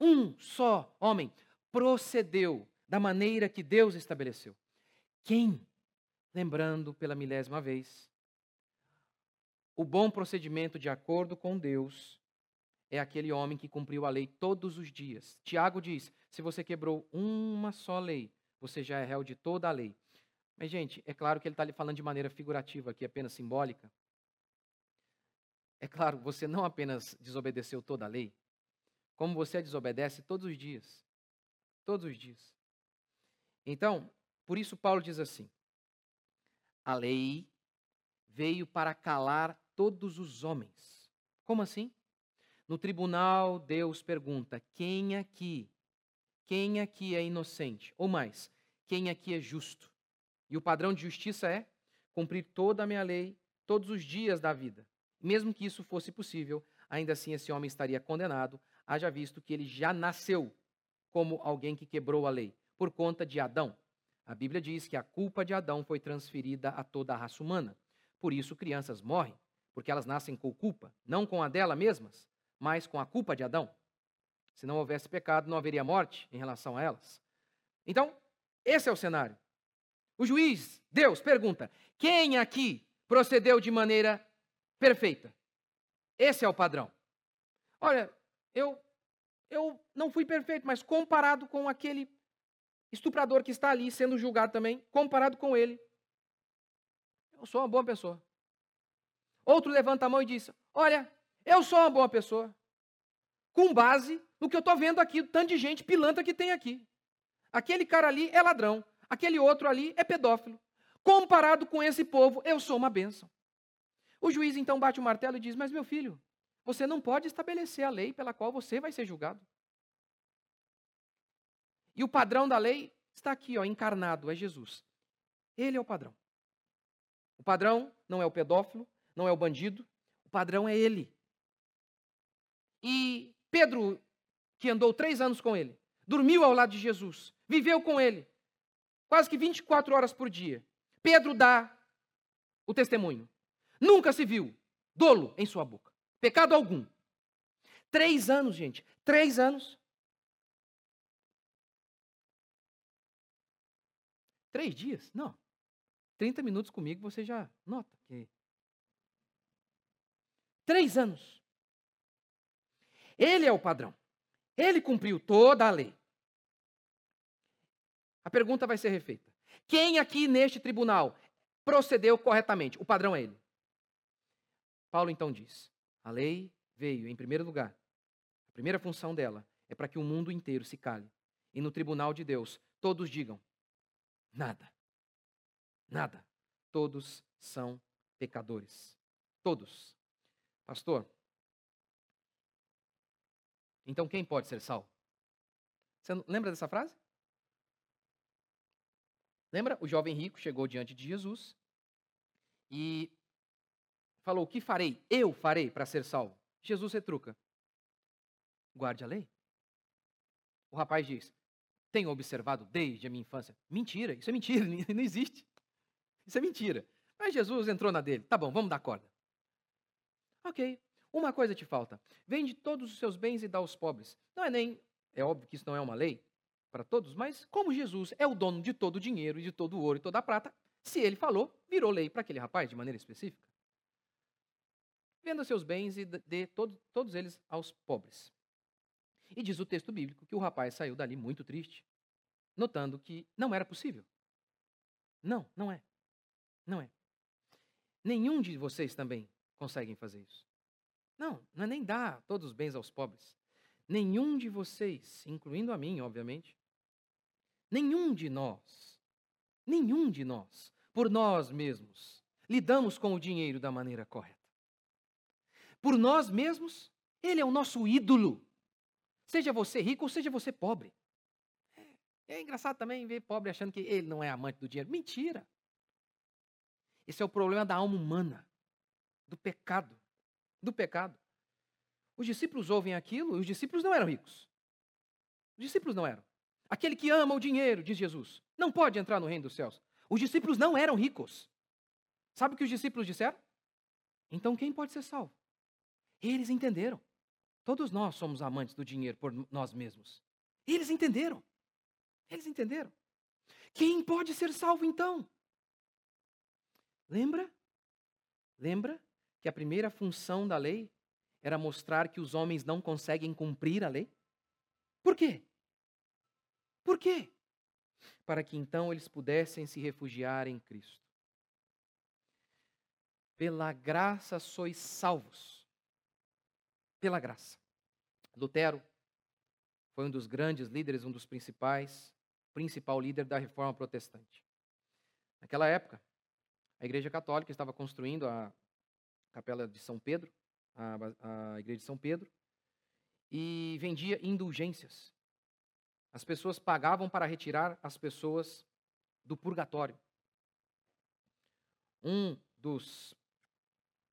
[0.00, 1.30] um só homem
[1.70, 4.56] procedeu da maneira que Deus estabeleceu.
[5.22, 5.60] Quem?
[6.32, 8.10] Lembrando pela milésima vez,
[9.76, 12.18] o bom procedimento de acordo com Deus
[12.90, 15.38] é aquele homem que cumpriu a lei todos os dias.
[15.42, 19.72] Tiago diz: se você quebrou uma só lei, você já é réu de toda a
[19.72, 19.94] lei.
[20.56, 23.90] Mas, gente, é claro que ele está falando de maneira figurativa aqui, apenas simbólica.
[25.80, 28.34] É claro, você não apenas desobedeceu toda a lei,
[29.14, 31.06] como você a desobedece todos os dias.
[31.84, 32.56] Todos os dias.
[33.64, 34.10] Então,
[34.46, 35.48] por isso Paulo diz assim:
[36.84, 37.48] a lei
[38.28, 41.12] veio para calar todos os homens.
[41.44, 41.92] Como assim?
[42.68, 45.70] No tribunal, Deus pergunta: quem aqui,
[46.44, 47.94] quem aqui é inocente?
[47.96, 48.52] Ou mais,
[48.86, 49.90] quem aqui é justo?
[50.50, 51.66] E o padrão de justiça é
[52.12, 54.86] cumprir toda a minha lei todos os dias da vida.
[55.20, 59.66] Mesmo que isso fosse possível, ainda assim esse homem estaria condenado, haja visto que ele
[59.66, 60.54] já nasceu
[61.10, 63.76] como alguém que quebrou a lei, por conta de Adão.
[64.26, 67.76] A Bíblia diz que a culpa de Adão foi transferida a toda a raça humana.
[68.20, 69.34] Por isso, crianças morrem,
[69.74, 72.27] porque elas nascem com culpa, não com a dela mesmas,
[72.58, 73.70] mas com a culpa de Adão.
[74.54, 77.22] Se não houvesse pecado, não haveria morte em relação a elas.
[77.86, 78.14] Então,
[78.64, 79.36] esse é o cenário.
[80.16, 84.24] O juiz, Deus, pergunta: quem aqui procedeu de maneira
[84.78, 85.32] perfeita?
[86.18, 86.90] Esse é o padrão.
[87.80, 88.10] Olha,
[88.54, 88.76] eu,
[89.48, 92.10] eu não fui perfeito, mas comparado com aquele
[92.90, 95.80] estuprador que está ali sendo julgado também, comparado com ele,
[97.38, 98.20] eu sou uma boa pessoa.
[99.44, 101.10] Outro levanta a mão e diz: Olha,
[101.48, 102.54] eu sou uma boa pessoa.
[103.52, 106.52] Com base no que eu estou vendo aqui, o tanto de gente pilantra que tem
[106.52, 106.86] aqui.
[107.52, 108.84] Aquele cara ali é ladrão.
[109.08, 110.60] Aquele outro ali é pedófilo.
[111.02, 113.28] Comparado com esse povo, eu sou uma bênção.
[114.20, 116.20] O juiz então bate o martelo e diz: Mas meu filho,
[116.64, 119.40] você não pode estabelecer a lei pela qual você vai ser julgado.
[121.96, 124.84] E o padrão da lei está aqui, ó, encarnado, é Jesus.
[125.56, 126.14] Ele é o padrão.
[127.38, 129.86] O padrão não é o pedófilo, não é o bandido,
[130.24, 131.12] o padrão é ele.
[132.82, 134.00] E Pedro,
[134.58, 138.26] que andou três anos com ele, dormiu ao lado de Jesus, viveu com ele,
[139.08, 140.64] quase que 24 horas por dia.
[141.02, 141.76] Pedro dá
[142.66, 143.28] o testemunho.
[143.80, 144.54] Nunca se viu
[144.94, 146.84] dolo em sua boca, pecado algum.
[147.90, 149.78] Três anos, gente, três anos.
[154.52, 155.12] Três dias?
[155.14, 155.38] Não.
[156.18, 158.28] 30 minutos comigo você já nota que.
[160.66, 161.37] Três anos.
[163.18, 163.92] Ele é o padrão.
[164.56, 165.94] Ele cumpriu toda a lei.
[168.24, 169.32] A pergunta vai ser refeita.
[169.66, 171.16] Quem aqui neste tribunal
[171.64, 172.80] procedeu corretamente?
[172.80, 173.38] O padrão é ele.
[174.90, 177.76] Paulo então diz: a lei veio, em primeiro lugar,
[178.48, 181.10] a primeira função dela é para que o mundo inteiro se cale.
[181.52, 183.40] E no tribunal de Deus, todos digam:
[184.32, 184.70] nada.
[185.90, 186.24] Nada.
[186.70, 187.80] Todos são
[188.18, 188.96] pecadores.
[189.42, 189.96] Todos.
[190.66, 191.08] Pastor,
[193.88, 194.86] então quem pode ser salvo?
[196.02, 196.94] Você lembra dessa frase?
[199.50, 199.78] Lembra?
[199.80, 201.56] O jovem rico chegou diante de Jesus
[202.70, 203.10] e
[204.22, 205.02] falou: O que farei?
[205.08, 206.38] Eu farei para ser salvo.
[206.62, 207.34] Jesus retruca:
[208.76, 209.26] Guarde a lei.
[210.70, 211.34] O rapaz diz:
[211.90, 213.56] Tenho observado desde a minha infância.
[213.70, 215.46] Mentira, isso é mentira, não existe.
[216.26, 216.86] Isso é mentira.
[217.18, 218.24] Mas Jesus entrou na dele.
[218.24, 219.08] Tá bom, vamos dar corda.
[220.44, 220.78] Ok,
[221.18, 224.16] uma coisa te falta: vende todos os seus bens e dá aos pobres.
[224.36, 224.80] Não é nem.
[225.14, 226.22] É óbvio que isso não é uma lei,
[226.70, 229.80] para todos, mas como Jesus é o dono de todo o dinheiro, de todo o
[229.80, 232.96] ouro e toda a prata, se ele falou, virou lei para aquele rapaz de maneira
[232.96, 233.42] específica.
[235.22, 238.32] Venda seus bens e dê todo, todos eles aos pobres.
[239.36, 241.84] E diz o texto bíblico que o rapaz saiu dali muito triste,
[242.56, 244.04] notando que não era possível.
[245.22, 245.82] Não, não é.
[246.66, 246.90] Não é.
[248.02, 249.28] Nenhum de vocês também
[249.58, 250.47] conseguem fazer isso.
[251.18, 253.36] Não, não é nem dar todos os bens aos pobres.
[253.88, 256.56] Nenhum de vocês, incluindo a mim, obviamente,
[257.70, 259.00] nenhum de nós,
[259.66, 264.38] nenhum de nós, por nós mesmos, lidamos com o dinheiro da maneira correta.
[265.80, 268.44] Por nós mesmos, ele é o nosso ídolo.
[269.24, 270.92] Seja você rico ou seja você pobre.
[271.76, 271.86] É,
[272.28, 274.90] é engraçado também ver pobre achando que ele não é amante do dinheiro.
[274.90, 275.46] Mentira.
[277.06, 278.46] Esse é o problema da alma humana,
[279.26, 279.98] do pecado.
[280.62, 281.18] Do pecado.
[282.16, 284.48] Os discípulos ouvem aquilo e os discípulos não eram ricos.
[285.56, 286.22] Os discípulos não eram.
[286.68, 289.80] Aquele que ama o dinheiro, diz Jesus, não pode entrar no reino dos céus.
[290.10, 291.48] Os discípulos não eram ricos.
[292.34, 293.38] Sabe o que os discípulos disseram?
[294.30, 295.32] Então quem pode ser salvo?
[296.20, 297.00] Eles entenderam.
[297.64, 300.22] Todos nós somos amantes do dinheiro por nós mesmos.
[300.66, 301.42] Eles entenderam.
[302.28, 302.92] Eles entenderam.
[303.72, 305.28] Quem pode ser salvo então?
[307.08, 307.50] Lembra?
[308.58, 309.00] Lembra
[309.40, 310.90] que a primeira função da lei
[311.42, 314.10] era mostrar que os homens não conseguem cumprir a lei?
[315.02, 315.42] Por quê?
[316.82, 317.30] Por quê?
[318.24, 321.02] Para que então eles pudessem se refugiar em Cristo.
[323.36, 325.66] Pela graça sois salvos.
[327.00, 327.58] Pela graça.
[328.36, 328.82] Lutero
[329.94, 332.12] foi um dos grandes líderes, um dos principais,
[332.52, 334.44] principal líder da reforma protestante.
[335.40, 336.00] Naquela época,
[336.80, 338.52] a Igreja Católica estava construindo a
[339.38, 340.32] Capela de São Pedro,
[340.74, 340.96] a,
[341.54, 342.28] a Igreja de São Pedro,
[343.30, 345.14] e vendia indulgências.
[346.12, 348.66] As pessoas pagavam para retirar as pessoas
[349.24, 349.96] do purgatório.
[352.02, 353.14] Um dos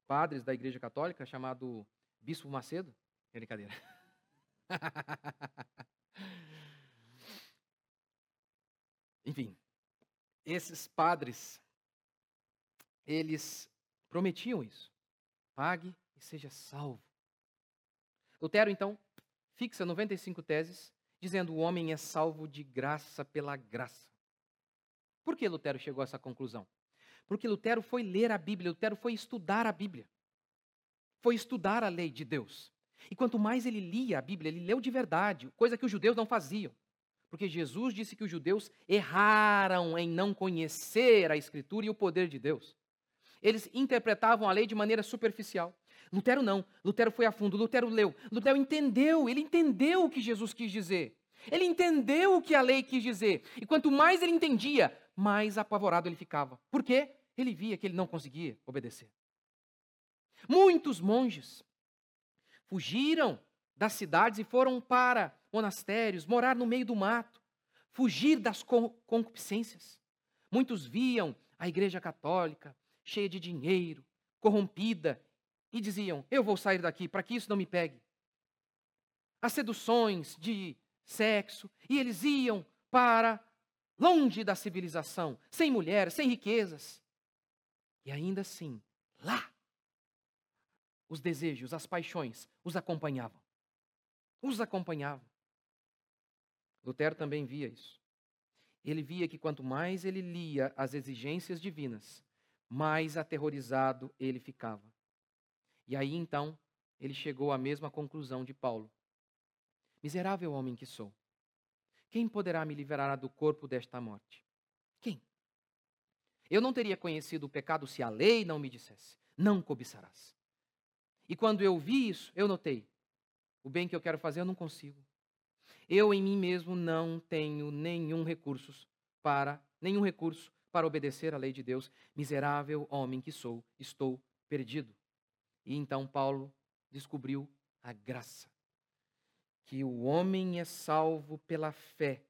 [0.06, 1.88] padres da Igreja Católica, chamado
[2.22, 2.94] Bispo Macedo,
[3.34, 3.74] é brincadeira.
[9.26, 9.58] Enfim,
[10.46, 11.60] esses padres
[13.08, 13.68] eles
[14.08, 14.94] prometiam isso.
[15.56, 17.02] Pague e seja salvo.
[18.41, 18.98] Lutero, então,
[19.54, 24.10] fixa 95 teses, dizendo o homem é salvo de graça pela graça.
[25.24, 26.68] Por que Lutero chegou a essa conclusão?
[27.28, 30.08] Porque Lutero foi ler a Bíblia, Lutero foi estudar a Bíblia.
[31.22, 32.72] Foi estudar a lei de Deus.
[33.10, 36.15] E quanto mais ele lia a Bíblia, ele leu de verdade, coisa que os judeus
[36.15, 36.72] não faziam.
[37.30, 42.28] Porque Jesus disse que os judeus erraram em não conhecer a Escritura e o poder
[42.28, 42.76] de Deus.
[43.45, 45.71] Eles interpretavam a lei de maneira superficial.
[46.12, 46.65] Lutero não.
[46.84, 47.55] Lutero foi a fundo.
[47.55, 48.15] Lutero leu.
[48.31, 49.29] Lutero entendeu.
[49.29, 51.15] Ele entendeu o que Jesus quis dizer.
[51.51, 53.43] Ele entendeu o que a lei quis dizer.
[53.55, 56.60] E quanto mais ele entendia, mais apavorado ele ficava.
[56.71, 57.12] Por quê?
[57.38, 59.12] Ele via que ele não conseguia obedecer.
[60.49, 61.63] Muitos monges
[62.65, 63.39] fugiram
[63.75, 67.39] das cidades e foram para monastérios, morar no meio do mato,
[67.91, 69.99] fugir das concupiscências.
[70.49, 72.75] Muitos viam a igreja católica,
[73.06, 74.04] cheia de dinheiro,
[74.41, 75.22] corrompida,
[75.72, 78.02] e diziam: Eu vou sair daqui para que isso não me pegue.
[79.41, 83.39] As seduções de sexo, e eles iam para
[83.98, 87.02] longe da civilização, sem mulheres, sem riquezas.
[88.04, 88.82] E ainda assim,
[89.24, 89.52] lá,
[91.08, 93.39] os desejos, as paixões os acompanhavam.
[94.41, 95.26] Os acompanhavam.
[96.84, 98.00] Lutero também via isso.
[98.84, 102.24] Ele via que quanto mais ele lia as exigências divinas,
[102.69, 104.84] mais aterrorizado ele ficava.
[105.88, 106.58] E aí então
[106.99, 108.91] ele chegou à mesma conclusão de Paulo:
[110.01, 111.13] Miserável homem que sou,
[112.10, 114.45] quem poderá me livrar do corpo desta morte?
[115.01, 115.21] Quem?
[116.49, 120.36] Eu não teria conhecido o pecado se a lei não me dissesse: Não cobiçarás.
[121.28, 122.88] E quando eu vi isso, eu notei:
[123.63, 125.04] o bem que eu quero fazer eu não consigo.
[125.89, 128.88] Eu em mim mesmo não tenho nenhum recurso
[129.21, 131.90] para nenhum recurso para obedecer à lei de Deus.
[132.14, 134.94] Miserável homem que sou, estou perdido.
[135.66, 136.54] E então Paulo
[136.92, 137.50] descobriu
[137.82, 138.50] a graça.
[139.63, 142.21] Que o homem é salvo pela fé,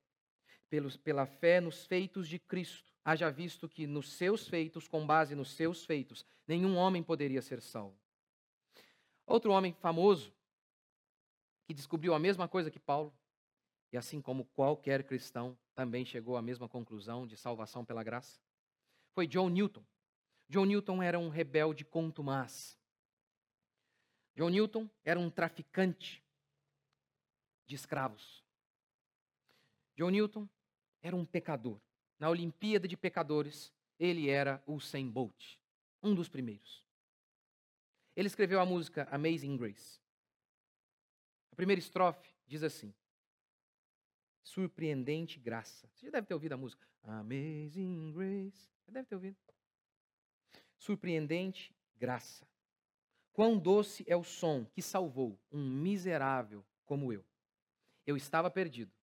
[0.70, 2.94] pelos, pela fé nos feitos de Cristo.
[3.04, 7.60] Haja visto que nos seus feitos, com base nos seus feitos, nenhum homem poderia ser
[7.60, 7.98] salvo.
[9.26, 10.32] Outro homem famoso,
[11.66, 13.12] que descobriu a mesma coisa que Paulo,
[13.96, 18.38] e assim como qualquer cristão, também chegou à mesma conclusão de salvação pela graça?
[19.14, 19.86] Foi John Newton.
[20.50, 22.78] John Newton era um rebelde contumaz.
[24.36, 26.22] John Newton era um traficante
[27.66, 28.44] de escravos.
[29.96, 30.46] John Newton
[31.02, 31.80] era um pecador.
[32.20, 35.56] Na Olimpíada de Pecadores, ele era o Usain Bolt,
[36.04, 36.86] um dos primeiros.
[38.14, 40.02] Ele escreveu a música Amazing Grace.
[41.50, 42.94] A primeira estrofe diz assim:
[44.46, 45.90] Surpreendente graça.
[45.92, 48.70] Você já deve ter ouvido a música Amazing Grace.
[48.80, 49.36] Você deve ter ouvido.
[50.78, 52.48] Surpreendente graça.
[53.34, 57.26] Quão doce é o som que salvou um miserável como eu.
[58.06, 58.94] Eu estava perdido,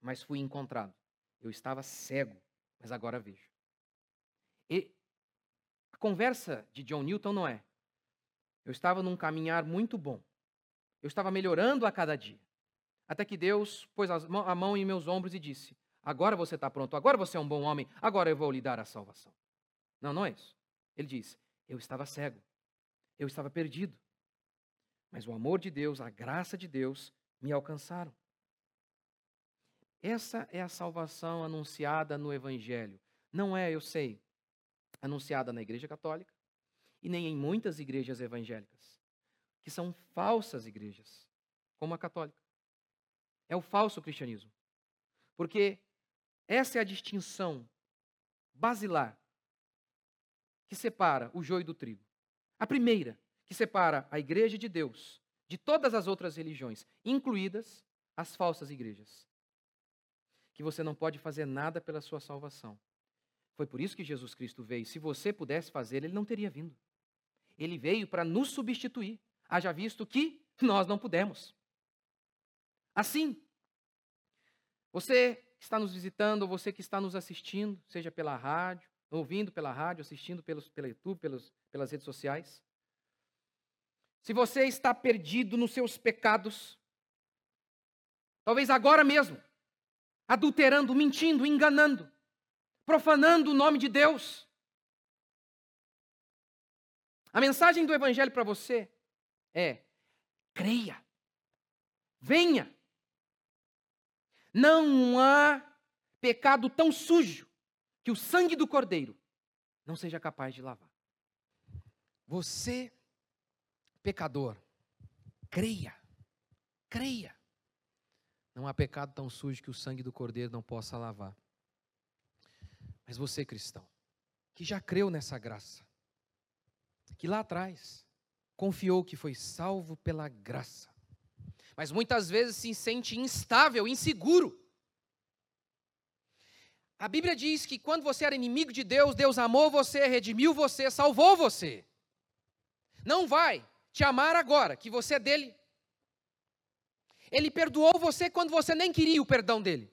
[0.00, 0.94] mas fui encontrado.
[1.42, 2.40] Eu estava cego,
[2.78, 3.50] mas agora vejo.
[4.70, 4.88] E
[5.92, 7.60] a conversa de John Newton não é.
[8.64, 10.22] Eu estava num caminhar muito bom.
[11.02, 12.38] Eu estava melhorando a cada dia.
[13.10, 16.94] Até que Deus pôs a mão em meus ombros e disse: Agora você está pronto,
[16.94, 19.34] agora você é um bom homem, agora eu vou lhe dar a salvação.
[20.00, 20.56] Não, não é isso.
[20.96, 21.36] Ele diz:
[21.68, 22.40] Eu estava cego,
[23.18, 23.98] eu estava perdido.
[25.10, 28.14] Mas o amor de Deus, a graça de Deus me alcançaram.
[30.00, 33.00] Essa é a salvação anunciada no Evangelho.
[33.32, 34.22] Não é, eu sei,
[35.02, 36.32] anunciada na Igreja Católica
[37.02, 39.02] e nem em muitas igrejas evangélicas,
[39.62, 41.28] que são falsas igrejas,
[41.76, 42.38] como a católica.
[43.50, 44.50] É o falso cristianismo.
[45.36, 45.78] Porque
[46.46, 47.68] essa é a distinção
[48.54, 49.18] basilar
[50.68, 52.02] que separa o joio do trigo.
[52.58, 57.84] A primeira, que separa a igreja de Deus de todas as outras religiões, incluídas
[58.16, 59.26] as falsas igrejas.
[60.54, 62.78] Que você não pode fazer nada pela sua salvação.
[63.56, 64.86] Foi por isso que Jesus Cristo veio.
[64.86, 66.76] Se você pudesse fazer, ele não teria vindo.
[67.58, 71.52] Ele veio para nos substituir, haja visto que nós não pudemos.
[73.00, 73.42] Assim,
[74.92, 79.50] você que está nos visitando, ou você que está nos assistindo, seja pela rádio, ouvindo
[79.50, 82.62] pela rádio, assistindo pelos, pela YouTube, pelos, pelas redes sociais,
[84.20, 86.78] se você está perdido nos seus pecados,
[88.44, 89.42] talvez agora mesmo,
[90.28, 92.12] adulterando, mentindo, enganando,
[92.84, 94.46] profanando o nome de Deus.
[97.32, 98.92] A mensagem do Evangelho para você
[99.54, 99.86] é:
[100.52, 101.02] creia,
[102.20, 102.78] venha.
[104.52, 105.62] Não há
[106.20, 107.48] pecado tão sujo
[108.02, 109.16] que o sangue do Cordeiro
[109.86, 110.90] não seja capaz de lavar.
[112.26, 112.92] Você
[114.02, 114.56] pecador,
[115.50, 115.94] creia,
[116.88, 117.34] creia.
[118.54, 121.36] Não há pecado tão sujo que o sangue do Cordeiro não possa lavar.
[123.06, 123.86] Mas você, cristão,
[124.54, 125.84] que já creu nessa graça,
[127.16, 128.06] que lá atrás
[128.56, 130.89] confiou que foi salvo pela graça,
[131.76, 134.58] mas muitas vezes se sente instável, inseguro.
[136.98, 140.90] A Bíblia diz que quando você era inimigo de Deus, Deus amou você, redimiu você,
[140.90, 141.84] salvou você.
[143.04, 145.56] Não vai te amar agora, que você é dele.
[147.30, 149.90] Ele perdoou você quando você nem queria o perdão dele.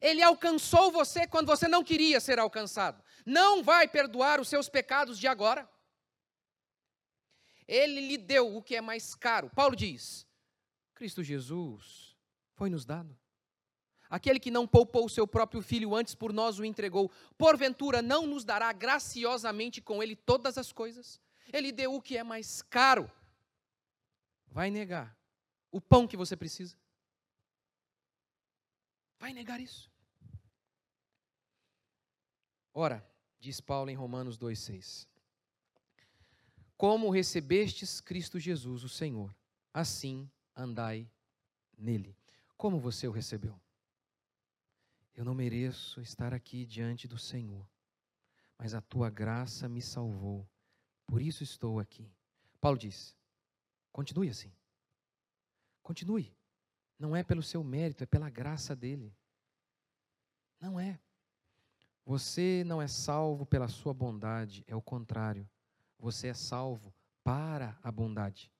[0.00, 3.02] Ele alcançou você quando você não queria ser alcançado.
[3.24, 5.66] Não vai perdoar os seus pecados de agora.
[7.68, 9.48] Ele lhe deu o que é mais caro.
[9.54, 10.26] Paulo diz:
[11.02, 12.16] Cristo Jesus
[12.54, 13.18] foi nos dado.
[14.08, 18.24] Aquele que não poupou o seu próprio filho, antes por nós o entregou, porventura não
[18.24, 21.20] nos dará graciosamente com ele todas as coisas?
[21.52, 23.10] Ele deu o que é mais caro
[24.46, 25.18] vai negar
[25.72, 26.76] o pão que você precisa?
[29.18, 29.90] Vai negar isso?
[32.72, 33.04] Ora,
[33.40, 35.08] diz Paulo em Romanos 2,6:
[36.76, 39.34] Como recebestes Cristo Jesus, o Senhor,
[39.74, 41.10] assim andai
[41.76, 42.16] nele.
[42.56, 43.60] Como você o recebeu?
[45.14, 47.68] Eu não mereço estar aqui diante do Senhor,
[48.56, 50.48] mas a tua graça me salvou,
[51.06, 52.10] por isso estou aqui.
[52.60, 53.16] Paulo diz:
[53.90, 54.52] Continue assim.
[55.82, 56.34] Continue.
[56.98, 59.14] Não é pelo seu mérito, é pela graça dele.
[60.60, 60.98] Não é.
[62.04, 65.48] Você não é salvo pela sua bondade, é o contrário.
[65.98, 68.50] Você é salvo para a bondade.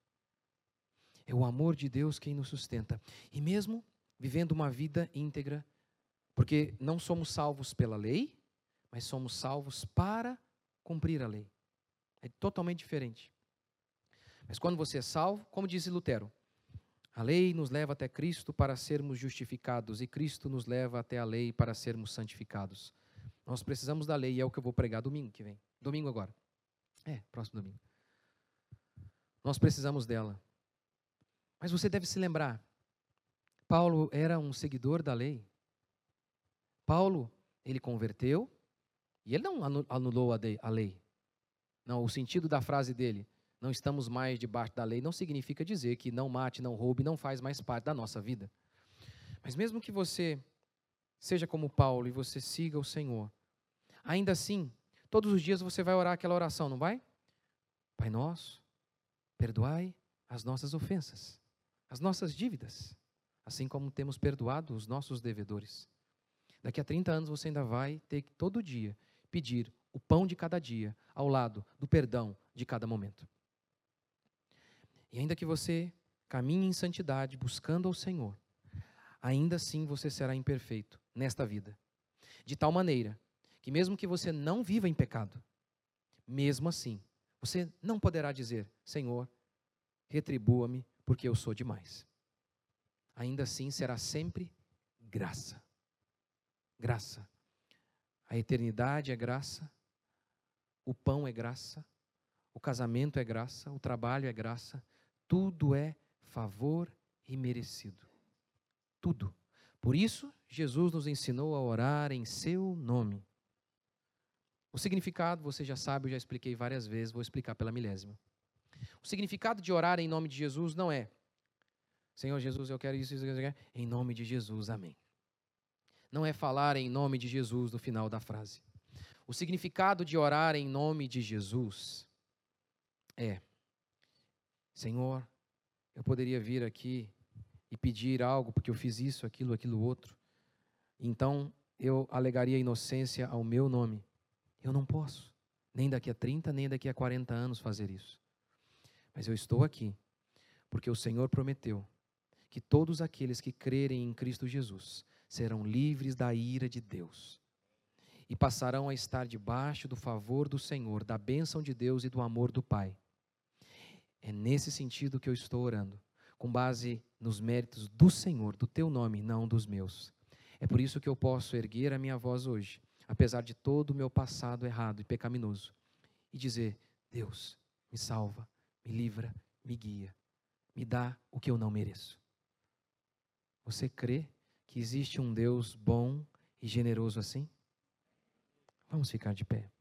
[1.25, 3.01] É o amor de Deus quem nos sustenta.
[3.31, 3.83] E mesmo
[4.19, 5.65] vivendo uma vida íntegra,
[6.35, 8.37] porque não somos salvos pela lei,
[8.91, 10.37] mas somos salvos para
[10.83, 11.49] cumprir a lei.
[12.21, 13.31] É totalmente diferente.
[14.47, 16.31] Mas quando você é salvo, como disse Lutero,
[17.15, 21.23] a lei nos leva até Cristo para sermos justificados e Cristo nos leva até a
[21.23, 22.93] lei para sermos santificados.
[23.45, 25.59] Nós precisamos da lei e é o que eu vou pregar domingo que vem.
[25.79, 26.33] Domingo agora.
[27.05, 27.79] É, próximo domingo.
[29.43, 30.41] Nós precisamos dela.
[31.63, 32.61] Mas você deve se lembrar,
[33.69, 35.47] Paulo era um seguidor da lei.
[36.85, 37.31] Paulo,
[37.63, 38.51] ele converteu
[39.25, 41.01] e ele não anulou a lei.
[41.85, 43.25] Não, o sentido da frase dele,
[43.61, 47.15] não estamos mais debaixo da lei, não significa dizer que não mate, não roube, não
[47.15, 48.51] faz mais parte da nossa vida.
[49.41, 50.37] Mas mesmo que você
[51.17, 53.31] seja como Paulo e você siga o Senhor,
[54.03, 54.69] ainda assim,
[55.09, 57.01] todos os dias você vai orar aquela oração, não vai?
[57.95, 58.61] Pai nosso,
[59.37, 59.95] perdoai
[60.27, 61.41] as nossas ofensas,
[61.93, 62.97] as nossas dívidas,
[63.45, 65.87] assim como temos perdoado os nossos devedores.
[66.63, 68.97] Daqui a 30 anos você ainda vai ter que todo dia
[69.29, 73.27] pedir o pão de cada dia ao lado do perdão de cada momento.
[75.11, 75.93] E ainda que você
[76.27, 78.35] caminhe em santidade buscando ao Senhor,
[79.21, 81.77] ainda assim você será imperfeito nesta vida.
[82.43, 83.15] De tal maneira
[83.61, 85.39] que, mesmo que você não viva em pecado,
[86.27, 86.99] mesmo assim,
[87.39, 89.29] você não poderá dizer: Senhor,
[90.09, 92.05] retribua-me porque eu sou demais.
[93.15, 94.51] Ainda assim será sempre
[95.01, 95.61] graça.
[96.79, 97.27] Graça.
[98.27, 99.69] A eternidade é graça,
[100.85, 101.85] o pão é graça,
[102.53, 104.83] o casamento é graça, o trabalho é graça,
[105.27, 106.91] tudo é favor
[107.27, 108.07] e merecido.
[108.99, 109.33] Tudo.
[109.79, 113.25] Por isso, Jesus nos ensinou a orar em seu nome.
[114.71, 118.17] O significado, você já sabe, eu já expliquei várias vezes, vou explicar pela milésima.
[119.01, 121.09] O significado de orar em nome de Jesus não é
[122.15, 124.95] Senhor Jesus, eu quero isso, isso, isso, isso, em nome de Jesus, amém.
[126.11, 128.61] Não é falar em nome de Jesus no final da frase.
[129.25, 132.07] O significado de orar em nome de Jesus
[133.17, 133.41] é:
[134.73, 135.27] Senhor,
[135.95, 137.09] eu poderia vir aqui
[137.71, 140.15] e pedir algo porque eu fiz isso, aquilo, aquilo outro.
[140.99, 144.05] Então eu alegaria inocência ao meu nome.
[144.61, 145.33] Eu não posso,
[145.73, 148.22] nem daqui a 30, nem daqui a 40 anos fazer isso.
[149.13, 149.95] Mas eu estou aqui
[150.69, 151.85] porque o Senhor prometeu
[152.49, 157.41] que todos aqueles que crerem em Cristo Jesus serão livres da ira de Deus
[158.29, 162.21] e passarão a estar debaixo do favor do Senhor, da bênção de Deus e do
[162.21, 162.97] amor do Pai.
[164.21, 165.99] É nesse sentido que eu estou orando,
[166.37, 170.13] com base nos méritos do Senhor, do teu nome, não dos meus.
[170.59, 173.95] É por isso que eu posso erguer a minha voz hoje, apesar de todo o
[173.95, 175.73] meu passado errado e pecaminoso,
[176.31, 176.79] e dizer:
[177.11, 177.57] Deus,
[177.91, 178.47] me salva,
[178.85, 180.15] me livra, me guia,
[180.75, 182.19] me dá o que eu não mereço.
[183.65, 184.27] Você crê
[184.67, 186.25] que existe um Deus bom
[186.61, 187.49] e generoso assim?
[188.89, 189.71] Vamos ficar de pé.